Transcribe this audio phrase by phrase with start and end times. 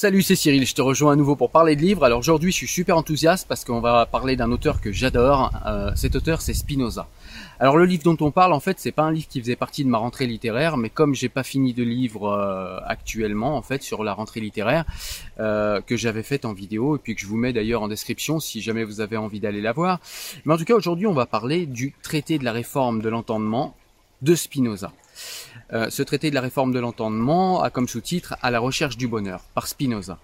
[0.00, 2.04] Salut, c'est Cyril, je te rejoins à nouveau pour parler de livres.
[2.04, 5.50] Alors aujourd'hui, je suis super enthousiaste parce qu'on va parler d'un auteur que j'adore.
[5.66, 7.08] Euh, cet auteur, c'est Spinoza.
[7.58, 9.82] Alors le livre dont on parle, en fait, c'est pas un livre qui faisait partie
[9.82, 13.82] de ma rentrée littéraire, mais comme j'ai pas fini de livre euh, actuellement, en fait,
[13.82, 14.84] sur la rentrée littéraire,
[15.40, 18.38] euh, que j'avais faite en vidéo et puis que je vous mets d'ailleurs en description
[18.38, 19.98] si jamais vous avez envie d'aller la voir.
[20.44, 23.74] Mais en tout cas, aujourd'hui, on va parler du traité de la réforme de l'entendement
[24.22, 24.92] de Spinoza.
[25.72, 29.08] Euh, ce traité de la réforme de l'entendement a comme sous-titre À la recherche du
[29.08, 30.18] bonheur par Spinoza.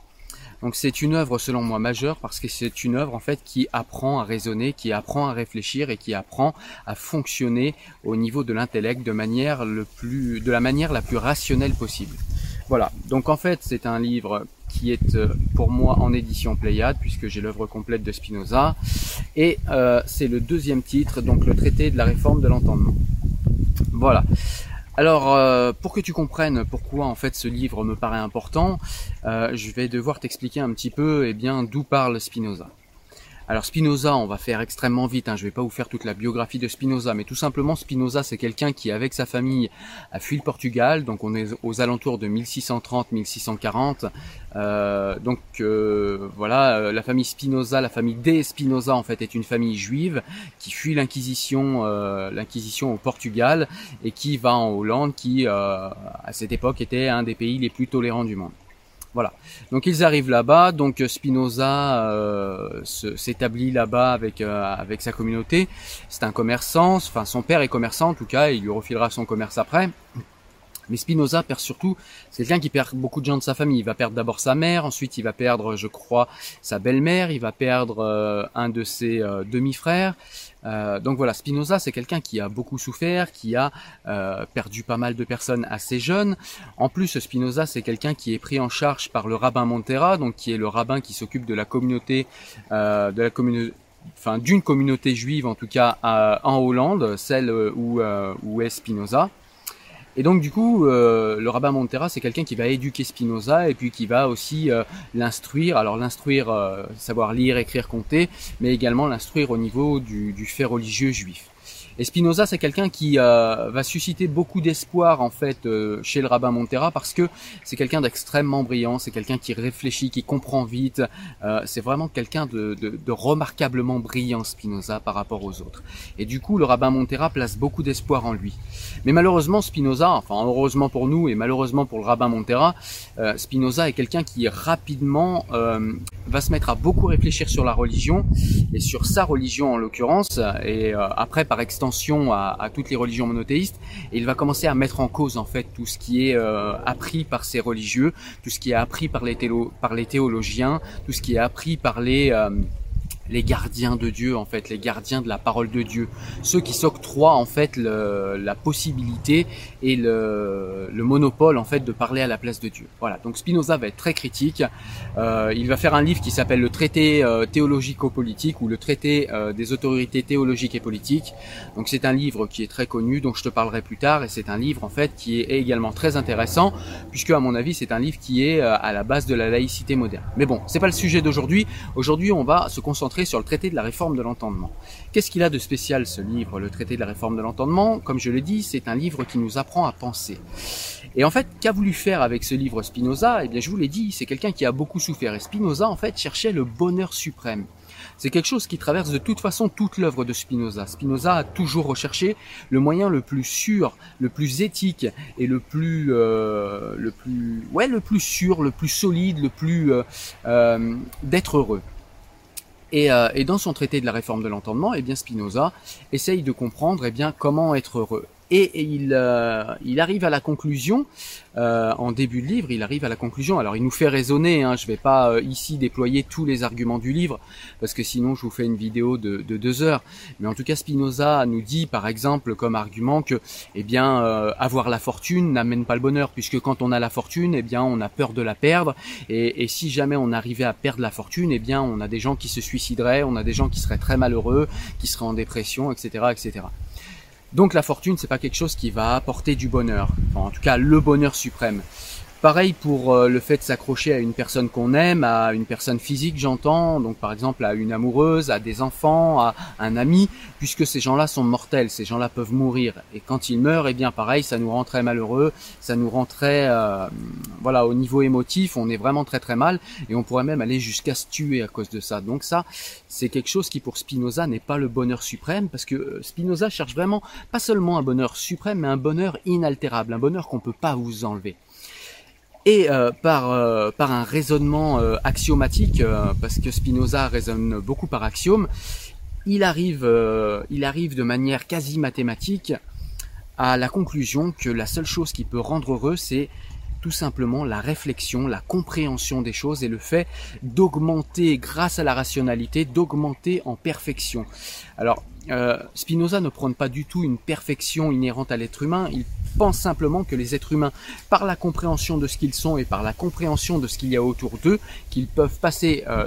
[0.62, 3.68] Donc c'est une œuvre selon moi majeure parce que c'est une œuvre en fait qui
[3.72, 6.54] apprend à raisonner, qui apprend à réfléchir et qui apprend
[6.86, 9.12] à fonctionner au niveau de l'intellect de
[10.50, 12.16] la manière la plus rationnelle possible.
[12.68, 12.90] Voilà.
[13.08, 17.28] Donc en fait, c'est un livre qui est euh, pour moi en édition Pléiade puisque
[17.28, 18.74] j'ai l'œuvre complète de Spinoza
[19.36, 22.94] et euh, c'est le deuxième titre donc le traité de la réforme de l'entendement.
[23.92, 24.24] Voilà.
[24.96, 28.78] Alors, euh, pour que tu comprennes pourquoi en fait ce livre me paraît important,
[29.24, 32.68] euh, je vais devoir t'expliquer un petit peu, eh bien, d'où parle Spinoza.
[33.46, 36.14] Alors Spinoza, on va faire extrêmement vite, hein, je vais pas vous faire toute la
[36.14, 39.68] biographie de Spinoza, mais tout simplement Spinoza c'est quelqu'un qui avec sa famille
[40.12, 44.08] a fui le Portugal, donc on est aux alentours de 1630-1640,
[44.56, 49.34] euh, donc euh, voilà, euh, la famille Spinoza, la famille des Spinoza en fait est
[49.34, 50.22] une famille juive
[50.58, 51.84] qui fuit l'inquisition,
[52.30, 53.68] l'inquisition au Portugal
[54.02, 55.94] et qui va en Hollande, qui à
[56.32, 58.52] cette époque était un des pays les plus tolérants du monde.
[59.14, 59.32] Voilà.
[59.70, 60.72] Donc ils arrivent là-bas.
[60.72, 65.68] Donc Spinoza euh, s'établit là-bas avec euh, avec sa communauté.
[66.08, 66.96] C'est un commerçant.
[66.96, 68.50] Enfin, son père est commerçant en tout cas.
[68.50, 69.88] il lui refilera son commerce après.
[70.88, 71.96] Mais Spinoza perd surtout,
[72.30, 73.78] c'est quelqu'un qui perd beaucoup de gens de sa famille.
[73.78, 76.28] Il va perdre d'abord sa mère, ensuite il va perdre, je crois,
[76.62, 80.14] sa belle-mère, il va perdre euh, un de ses euh, demi-frères.
[80.64, 83.70] Euh, donc voilà, Spinoza, c'est quelqu'un qui a beaucoup souffert, qui a
[84.54, 86.36] perdu pas mal de personnes assez jeunes.
[86.76, 90.36] En plus, Spinoza, c'est quelqu'un qui est pris en charge par le rabbin Montera, donc
[90.36, 92.26] qui est le rabbin qui s'occupe de la communauté,
[92.70, 93.74] de la communauté
[94.18, 98.00] enfin d'une communauté juive en tout cas en Hollande, celle où,
[98.42, 99.30] où est Spinoza.
[100.16, 103.74] Et donc du coup, euh, le rabbin Montera, c'est quelqu'un qui va éduquer Spinoza et
[103.74, 105.76] puis qui va aussi euh, l'instruire.
[105.76, 108.28] Alors l'instruire, euh, savoir lire, écrire, compter,
[108.60, 111.50] mais également l'instruire au niveau du, du fait religieux juif.
[111.96, 116.26] Et Spinoza, c'est quelqu'un qui euh, va susciter beaucoup d'espoir en fait euh, chez le
[116.26, 117.28] rabbin Montera parce que
[117.62, 121.02] c'est quelqu'un d'extrêmement brillant, c'est quelqu'un qui réfléchit, qui comprend vite.
[121.44, 125.84] Euh, c'est vraiment quelqu'un de, de, de, remarquablement brillant Spinoza par rapport aux autres.
[126.18, 128.54] Et du coup, le rabbin Montera place beaucoup d'espoir en lui.
[129.04, 132.74] Mais malheureusement, Spinoza, enfin heureusement pour nous et malheureusement pour le rabbin Montera,
[133.36, 135.46] Spinoza est quelqu'un qui rapidement
[136.26, 138.24] va se mettre à beaucoup réfléchir sur la religion
[138.72, 141.83] et sur sa religion en l'occurrence et après par extension
[142.32, 143.80] à, toutes les religions monothéistes.
[144.12, 146.74] Et il va commencer à mettre en cause en fait tout ce qui est euh,
[146.84, 148.12] appris par ces religieux,
[148.42, 149.36] tout ce qui est appris par les,
[150.06, 152.50] théologiens, tout ce qui est appris par les euh,
[153.28, 156.08] les gardiens de Dieu en fait, les gardiens de la parole de Dieu,
[156.42, 159.46] ceux qui s'octroient en fait le, la possibilité
[159.82, 162.86] et le, le, monopole en fait de parler à la place de Dieu.
[163.00, 163.18] Voilà.
[163.22, 164.62] Donc Spinoza va être très critique.
[165.18, 169.28] Euh, il va faire un livre qui s'appelle le traité euh, théologico-politique ou le traité
[169.30, 171.34] euh, des autorités théologiques et politiques.
[171.76, 174.28] Donc c'est un livre qui est très connu, dont je te parlerai plus tard, et
[174.28, 176.72] c'est un livre en fait qui est également très intéressant
[177.10, 179.48] puisque à mon avis c'est un livre qui est euh, à la base de la
[179.50, 180.24] laïcité moderne.
[180.36, 181.66] Mais bon, c'est pas le sujet d'aujourd'hui.
[181.94, 184.72] Aujourd'hui, on va se concentrer sur le traité de la réforme de l'entendement.
[185.12, 188.00] Qu'est-ce qu'il a de spécial ce livre, le traité de la réforme de l'entendement?
[188.00, 190.40] Comme je l'ai dit, c'est un livre qui nous apprend à penser.
[191.14, 193.44] Et en fait, qu'a voulu faire avec ce livre Spinoza?
[193.44, 195.34] Eh bien, je vous l'ai dit, c'est quelqu'un qui a beaucoup souffert.
[195.34, 197.66] Et Spinoza, en fait, cherchait le bonheur suprême.
[198.16, 200.86] C'est quelque chose qui traverse de toute façon toute l'œuvre de Spinoza.
[200.86, 202.36] Spinoza a toujours recherché
[202.70, 205.06] le moyen le plus sûr, le plus éthique
[205.38, 209.92] et le plus, euh, le plus, ouais, le plus sûr, le plus solide, le plus
[209.92, 210.02] euh,
[210.46, 211.82] euh, d'être heureux.
[212.94, 215.72] Euh, et, dans son traité de la réforme de l'entendement, eh bien Spinoza
[216.12, 220.38] essaye de comprendre eh bien comment être heureux et, il, euh, il arrive à la
[220.40, 221.06] conclusion,
[221.56, 224.62] euh, en début de livre, il arrive à la conclusion, alors il nous fait raisonner,
[224.62, 227.40] hein, je ne vais pas euh, ici déployer tous les arguments du livre,
[227.80, 230.04] parce que sinon je vous fais une vidéo de, de deux heures,
[230.38, 233.40] mais en tout cas Spinoza nous dit par exemple comme argument que
[233.74, 234.18] eh bien,
[234.58, 237.82] avoir la fortune n'amène pas le bonheur, puisque quand on a la fortune, eh bien,
[237.82, 238.94] on a peur de la perdre,
[239.28, 242.20] et, et si jamais on arrivait à perdre la fortune, eh bien on a des
[242.20, 244.68] gens qui se suicideraient, on a des gens qui seraient très malheureux,
[244.98, 246.26] qui seraient en dépression, etc.
[246.30, 246.66] etc.
[247.54, 250.76] Donc la fortune, c'est pas quelque chose qui va apporter du bonheur, en tout cas
[250.76, 251.82] le bonheur suprême.
[252.44, 255.98] Pareil pour euh, le fait de s'accrocher à une personne qu'on aime, à une personne
[255.98, 260.86] physique, j'entends, donc par exemple à une amoureuse, à des enfants, à un ami, puisque
[260.86, 262.92] ces gens-là sont mortels, ces gens-là peuvent mourir.
[263.14, 266.26] Et quand ils meurent, eh bien pareil, ça nous rend très malheureux, ça nous rend
[266.26, 267.06] très, euh,
[267.62, 269.80] voilà, au niveau émotif, on est vraiment très très mal,
[270.10, 272.20] et on pourrait même aller jusqu'à se tuer à cause de ça.
[272.20, 272.66] Donc ça,
[273.08, 276.68] c'est quelque chose qui pour Spinoza n'est pas le bonheur suprême, parce que euh, Spinoza
[276.68, 280.74] cherche vraiment pas seulement un bonheur suprême, mais un bonheur inaltérable, un bonheur qu'on peut
[280.78, 281.56] pas vous enlever
[282.64, 286.02] et euh, par euh, par un raisonnement euh, axiomatique
[286.40, 288.68] parce que Spinoza raisonne beaucoup par axiome
[289.46, 290.08] il arrive
[290.70, 292.72] il arrive de manière quasi mathématique
[293.58, 296.48] à la conclusion que la seule chose qui peut rendre heureux c'est
[297.02, 300.26] tout simplement la réflexion, la compréhension des choses et le fait
[300.62, 304.46] d'augmenter grâce à la rationalité, d'augmenter en perfection.
[304.96, 305.22] Alors,
[305.94, 309.24] Spinoza ne prône pas du tout une perfection inhérente à l'être humain, il
[309.56, 310.92] pense simplement que les êtres humains,
[311.30, 314.16] par la compréhension de ce qu'ils sont et par la compréhension de ce qu'il y
[314.16, 314.80] a autour d'eux,
[315.10, 316.26] qu'ils peuvent passer euh,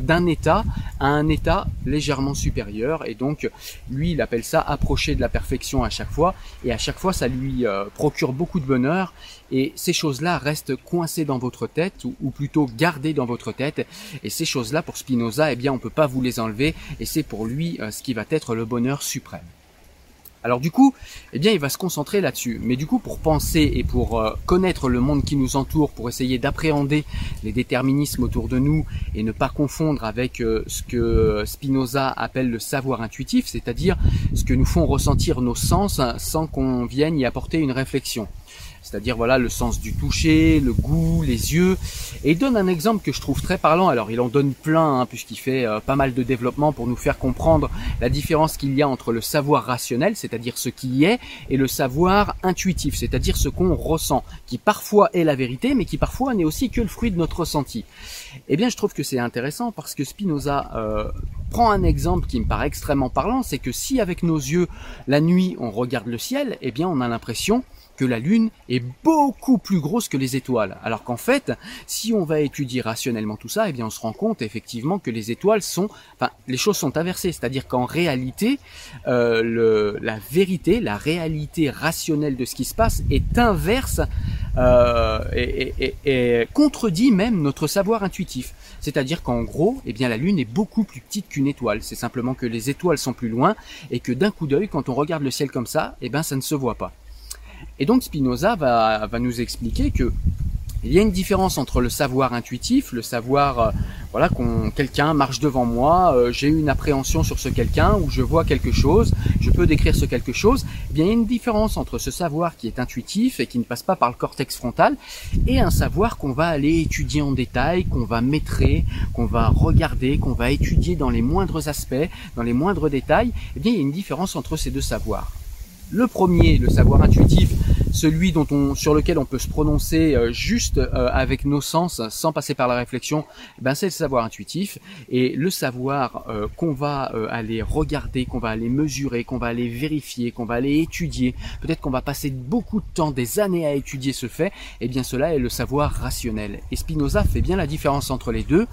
[0.00, 0.64] d'un état
[0.98, 3.06] à un état légèrement supérieur.
[3.08, 3.48] Et donc,
[3.90, 6.34] lui, il appelle ça approcher de la perfection à chaque fois.
[6.64, 9.12] Et à chaque fois, ça lui euh, procure beaucoup de bonheur.
[9.52, 13.86] Et ces choses-là restent coincées dans votre tête, ou, plutôt gardées dans votre tête.
[14.22, 16.74] Et ces choses-là, pour Spinoza, eh bien, on peut pas vous les enlever.
[17.00, 19.40] Et c'est pour lui euh, ce qui va être le bonheur suprême.
[20.42, 20.94] Alors du coup,
[21.34, 22.60] eh bien, il va se concentrer là-dessus.
[22.62, 26.08] Mais du coup, pour penser et pour euh, connaître le monde qui nous entoure, pour
[26.08, 27.04] essayer d'appréhender
[27.44, 32.50] les déterminismes autour de nous et ne pas confondre avec euh, ce que Spinoza appelle
[32.50, 33.98] le savoir intuitif, c'est-à-dire
[34.34, 38.26] ce que nous font ressentir nos sens sans qu'on vienne y apporter une réflexion
[38.82, 41.76] c'est-à-dire voilà le sens du toucher, le goût, les yeux.
[42.24, 43.88] Et il donne un exemple que je trouve très parlant.
[43.88, 46.96] Alors il en donne plein hein, puisqu'il fait euh, pas mal de développement pour nous
[46.96, 51.18] faire comprendre la différence qu'il y a entre le savoir rationnel, c'est-à-dire ce qui est,
[51.48, 55.98] et le savoir intuitif, c'est-à-dire ce qu'on ressent, qui parfois est la vérité, mais qui
[55.98, 57.84] parfois n'est aussi que le fruit de notre ressenti.
[58.48, 61.10] Eh bien je trouve que c'est intéressant parce que Spinoza euh,
[61.50, 64.68] prend un exemple qui me paraît extrêmement parlant, c'est que si avec nos yeux
[65.06, 67.62] la nuit on regarde le ciel, eh bien on a l'impression
[68.00, 70.78] que la Lune est beaucoup plus grosse que les étoiles.
[70.82, 71.52] Alors qu'en fait,
[71.86, 75.10] si on va étudier rationnellement tout ça, eh bien on se rend compte effectivement que
[75.10, 78.58] les étoiles sont, enfin les choses sont inversées, c'est-à-dire qu'en réalité,
[79.06, 84.00] euh, la vérité, la réalité rationnelle de ce qui se passe est inverse
[84.56, 88.54] euh, et, et, contredit même notre savoir intuitif.
[88.80, 91.82] C'est-à-dire qu'en gros, eh bien la Lune est beaucoup plus petite qu'une étoile.
[91.82, 93.56] C'est simplement que les étoiles sont plus loin
[93.90, 96.34] et que d'un coup d'œil, quand on regarde le ciel comme ça, eh bien ça
[96.34, 96.94] ne se voit pas.
[97.80, 100.12] Et donc Spinoza va, va nous expliquer que
[100.82, 103.70] il y a une différence entre le savoir intuitif, le savoir, euh,
[104.12, 108.22] voilà, qu'on quelqu'un marche devant moi, euh, j'ai une appréhension sur ce quelqu'un ou je
[108.22, 109.12] vois quelque chose,
[109.42, 110.64] je peux décrire ce quelque chose.
[110.90, 113.58] Eh bien, il y a une différence entre ce savoir qui est intuitif et qui
[113.58, 114.96] ne passe pas par le cortex frontal
[115.46, 120.18] et un savoir qu'on va aller étudier en détail, qu'on va maîtriser, qu'on va regarder,
[120.18, 123.32] qu'on va étudier dans les moindres aspects, dans les moindres détails.
[123.54, 125.30] Eh bien, il y a une différence entre ces deux savoirs.
[125.92, 127.50] Le premier, le savoir intuitif,
[127.92, 132.00] celui dont on, sur lequel on peut se prononcer euh, juste euh, avec nos sens,
[132.08, 133.24] sans passer par la réflexion,
[133.58, 134.78] eh ben c'est le savoir intuitif.
[135.08, 139.68] Et le savoir euh, qu'on va aller regarder, qu'on va aller mesurer, qu'on va aller
[139.68, 143.74] vérifier, qu'on va aller étudier, peut-être qu'on va passer beaucoup de temps, des années à
[143.74, 144.52] étudier ce fait, et
[144.82, 146.60] eh bien cela est le savoir rationnel.
[146.70, 148.66] Et Spinoza fait bien la différence entre les deux,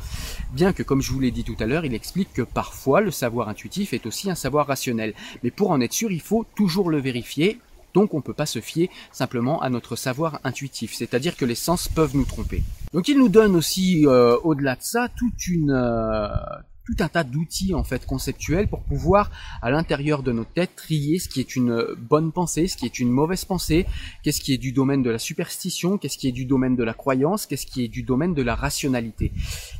[0.53, 3.11] bien que comme je vous l'ai dit tout à l'heure, il explique que parfois le
[3.11, 5.13] savoir intuitif est aussi un savoir rationnel.
[5.43, 7.59] Mais pour en être sûr, il faut toujours le vérifier
[7.97, 11.55] donc on ne peut pas se fier simplement à notre savoir intuitif, c'est-à-dire que les
[11.55, 12.61] sens peuvent nous tromper.
[12.93, 16.27] Donc il nous donne aussi, euh, au-delà de ça, toute une, euh,
[16.87, 19.29] tout un tas d'outils en fait conceptuels pour pouvoir
[19.61, 22.99] à l'intérieur de notre tête trier ce qui est une bonne pensée, ce qui est
[22.99, 23.85] une mauvaise pensée,
[24.23, 26.93] qu'est-ce qui est du domaine de la superstition, qu'est-ce qui est du domaine de la
[26.93, 29.33] croyance, qu'est-ce qui est du domaine de la rationalité.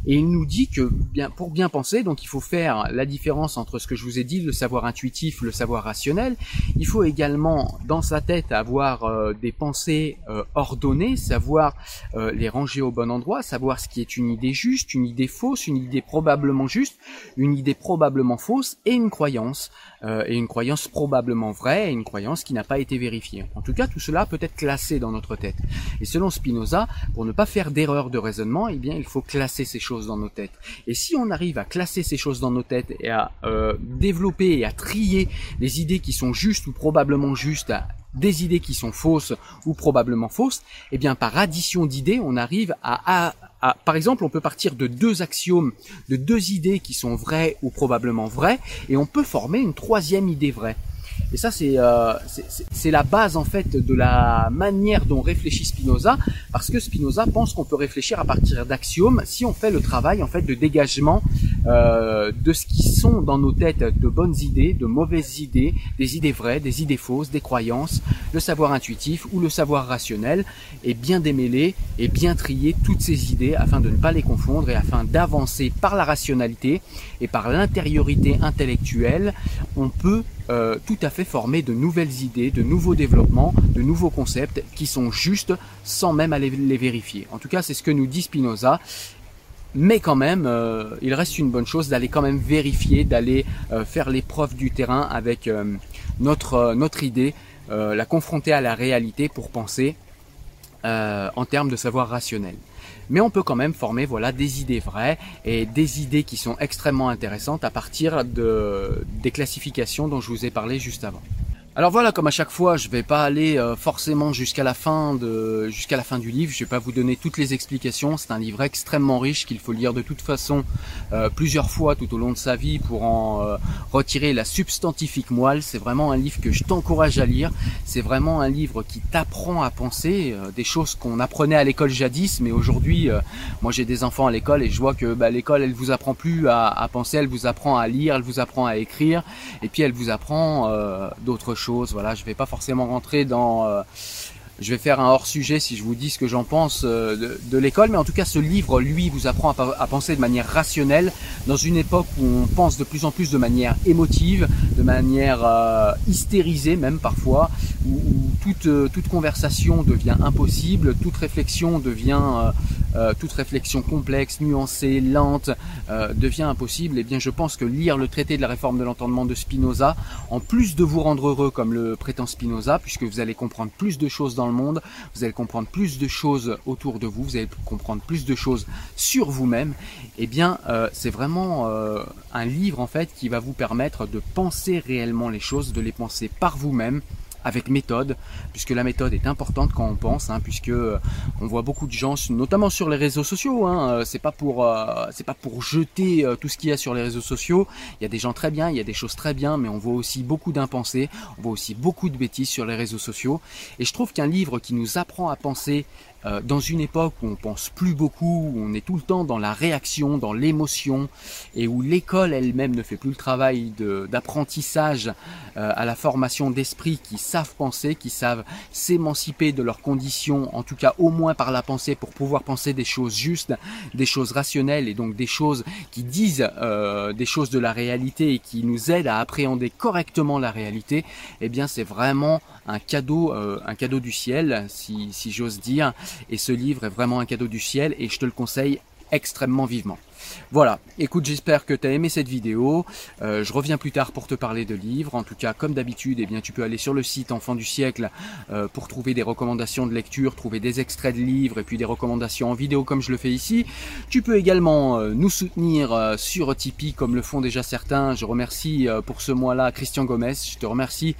[0.05, 3.55] Et il nous dit que bien pour bien penser, donc il faut faire la différence
[3.55, 6.35] entre ce que je vous ai dit, le savoir intuitif, le savoir rationnel.
[6.75, 11.75] Il faut également dans sa tête avoir euh, des pensées euh, ordonnées, savoir
[12.15, 15.27] euh, les ranger au bon endroit, savoir ce qui est une idée juste, une idée
[15.27, 16.96] fausse, une idée probablement juste
[17.35, 19.71] une idée probablement fausse et une croyance,
[20.03, 23.45] euh, et une croyance probablement vraie et une croyance qui n'a pas été vérifiée.
[23.55, 25.55] En tout cas, tout cela peut être classé dans notre tête.
[26.01, 29.65] Et selon Spinoza, pour ne pas faire d'erreur de raisonnement, eh bien, il faut classer
[29.65, 30.57] ces choses dans nos têtes.
[30.87, 34.57] Et si on arrive à classer ces choses dans nos têtes et à euh, développer
[34.57, 37.73] et à trier les idées qui sont justes ou probablement justes
[38.13, 39.33] des idées qui sont fausses
[39.65, 43.33] ou probablement fausses, eh bien par addition d'idées, on arrive à,
[43.85, 45.71] par exemple, on peut partir de deux axiomes,
[46.09, 48.59] de deux idées qui sont vraies ou probablement vraies,
[48.89, 50.75] et on peut former une troisième idée vraie.
[51.33, 52.13] Et ça, c'est euh,
[52.71, 56.17] c'est la base en fait de la manière dont réfléchit Spinoza,
[56.51, 60.23] parce que Spinoza pense qu'on peut réfléchir à partir d'axiomes si on fait le travail
[60.23, 61.21] en fait de dégagement
[61.65, 66.15] euh, de ce qui sont dans nos têtes de bonnes idées, de mauvaises idées, des
[66.17, 68.01] idées vraies, des idées fausses, des croyances,
[68.33, 70.45] le savoir intuitif ou le savoir rationnel,
[70.83, 74.69] et bien démêler et bien trier toutes ces idées afin de ne pas les confondre
[74.69, 76.81] et afin d'avancer par la rationalité
[77.21, 79.33] et par l'intériorité intellectuelle,
[79.75, 84.09] on peut euh, tout à fait former de nouvelles idées, de nouveaux développements, de nouveaux
[84.09, 87.27] concepts qui sont justes sans même aller les vérifier.
[87.31, 88.79] En tout cas, c'est ce que nous dit Spinoza.
[89.75, 93.85] Mais quand même, euh, il reste une bonne chose d'aller quand même vérifier, d'aller euh,
[93.85, 95.49] faire l'épreuve du terrain avec
[96.19, 97.33] notre, notre idée,
[97.69, 99.95] la confronter à la réalité pour penser
[100.83, 102.55] en termes de savoir rationnel
[103.09, 106.57] mais on peut quand même former voilà des idées vraies et des idées qui sont
[106.59, 111.21] extrêmement intéressantes à partir de, des classifications dont je vous ai parlé juste avant.
[111.77, 115.13] Alors voilà, comme à chaque fois, je vais pas aller euh, forcément jusqu'à la fin
[115.13, 116.51] de jusqu'à la fin du livre.
[116.51, 118.17] Je vais pas vous donner toutes les explications.
[118.17, 120.63] C'est un livre extrêmement riche qu'il faut lire de toute façon
[121.13, 123.57] euh, plusieurs fois tout au long de sa vie pour en euh,
[123.93, 125.61] retirer la substantifique moelle.
[125.61, 127.51] C'est vraiment un livre que je t'encourage à lire.
[127.85, 132.41] C'est vraiment un livre qui t'apprend à penser des choses qu'on apprenait à l'école jadis,
[132.41, 133.09] mais aujourd'hui,
[133.61, 136.15] moi j'ai des enfants à l'école et je vois que bah, l'école elle vous apprend
[136.15, 139.23] plus à, penser, elle vous apprend à lire, elle vous apprend à écrire,
[139.61, 140.71] et puis elle vous apprend
[141.23, 143.81] d'autres choses voilà, je vais pas forcément rentrer dans euh,
[144.59, 147.37] je vais faire un hors sujet si je vous dis ce que j'en pense euh,
[147.43, 150.47] de, l'école, mais en tout cas ce livre, lui, vous apprend à, penser de manière
[150.47, 151.11] rationnelle
[151.45, 155.43] dans une époque où on pense de plus en plus de manière émotive, de manière
[155.43, 157.51] euh, hystérisée même parfois,
[157.87, 157.99] où,
[158.41, 162.51] toute, toute conversation devient impossible, toute réflexion devient
[162.97, 165.51] euh, toute réflexion complexe, nuancée, lente
[165.89, 168.79] euh, devient impossible, et eh bien je pense que lire le traité de la réforme
[168.79, 169.95] de l'entendement de Spinoza,
[170.31, 173.97] en plus de vous rendre heureux comme le prétend Spinoza, puisque vous allez comprendre plus
[173.97, 174.81] de choses dans le monde,
[175.15, 178.65] vous allez comprendre plus de choses autour de vous, vous allez comprendre plus de choses
[178.95, 179.73] sur vous-même,
[180.17, 181.67] et eh bien euh, c'est vraiment
[182.33, 185.91] un livre en fait qui va vous permettre de penser réellement les choses, de les
[185.91, 187.01] penser par vous-même
[187.47, 188.17] avec méthode,
[188.51, 190.99] puisque la méthode est importante quand on pense, hein, puisque euh,
[191.41, 193.65] on voit beaucoup de gens, notamment sur les réseaux sociaux.
[193.65, 196.77] Hein, euh, c'est pas pour euh, c'est pas pour jeter tout ce qu'il y a
[196.77, 197.67] sur les réseaux sociaux.
[197.99, 199.69] Il y a des gens très bien, il y a des choses très bien, mais
[199.69, 203.39] on voit aussi beaucoup d'impensés, on voit aussi beaucoup de bêtises sur les réseaux sociaux.
[203.79, 205.85] Et je trouve qu'un livre qui nous apprend à penser
[206.27, 209.23] euh, dans une époque où on pense plus beaucoup, où on est tout le temps
[209.23, 211.07] dans la réaction, dans l'émotion,
[211.55, 213.71] et où l'école elle-même ne fait plus le travail
[214.09, 215.07] d'apprentissage
[215.55, 220.63] euh, à la formation d'esprit qui savent penser, qui savent s'émanciper de leurs conditions, en
[220.63, 223.53] tout cas au moins par la pensée, pour pouvoir penser des choses justes,
[223.93, 228.33] des choses rationnelles, et donc des choses qui disent euh, des choses de la réalité
[228.33, 231.05] et qui nous aident à appréhender correctement la réalité,
[231.39, 235.93] eh bien c'est vraiment un cadeau, un cadeau du ciel, si, si j'ose dire,
[236.29, 238.79] et ce livre est vraiment un cadeau du ciel et je te le conseille
[239.11, 239.97] extrêmement vivement.
[240.51, 242.85] Voilà, écoute, j'espère que tu as aimé cette vidéo.
[243.21, 245.15] Euh, je reviens plus tard pour te parler de livres.
[245.15, 247.65] En tout cas, comme d'habitude, eh bien, tu peux aller sur le site Enfant du
[247.65, 248.09] siècle
[248.49, 251.85] euh, pour trouver des recommandations de lecture, trouver des extraits de livres et puis des
[251.85, 253.65] recommandations en vidéo comme je le fais ici.
[254.09, 258.15] Tu peux également euh, nous soutenir sur Tipeee comme le font déjà certains.
[258.15, 260.33] Je remercie pour ce mois-là Christian Gomez.
[260.33, 261.15] Je te remercie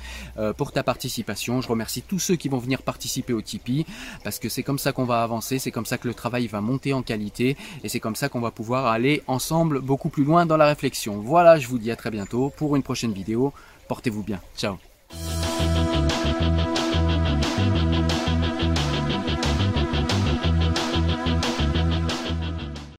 [0.58, 1.62] pour ta participation.
[1.62, 3.86] Je remercie tous ceux qui vont venir participer au Tipeee
[4.24, 6.62] parce que c'est comme ça qu'on va avancer, c'est comme ça que le travail va
[6.62, 8.51] monter en qualité et c'est comme ça qu'on va
[8.91, 11.20] aller ensemble beaucoup plus loin dans la réflexion.
[11.20, 13.53] Voilà, je vous dis à très bientôt pour une prochaine vidéo.
[13.88, 14.39] Portez-vous bien.
[14.58, 14.77] Ciao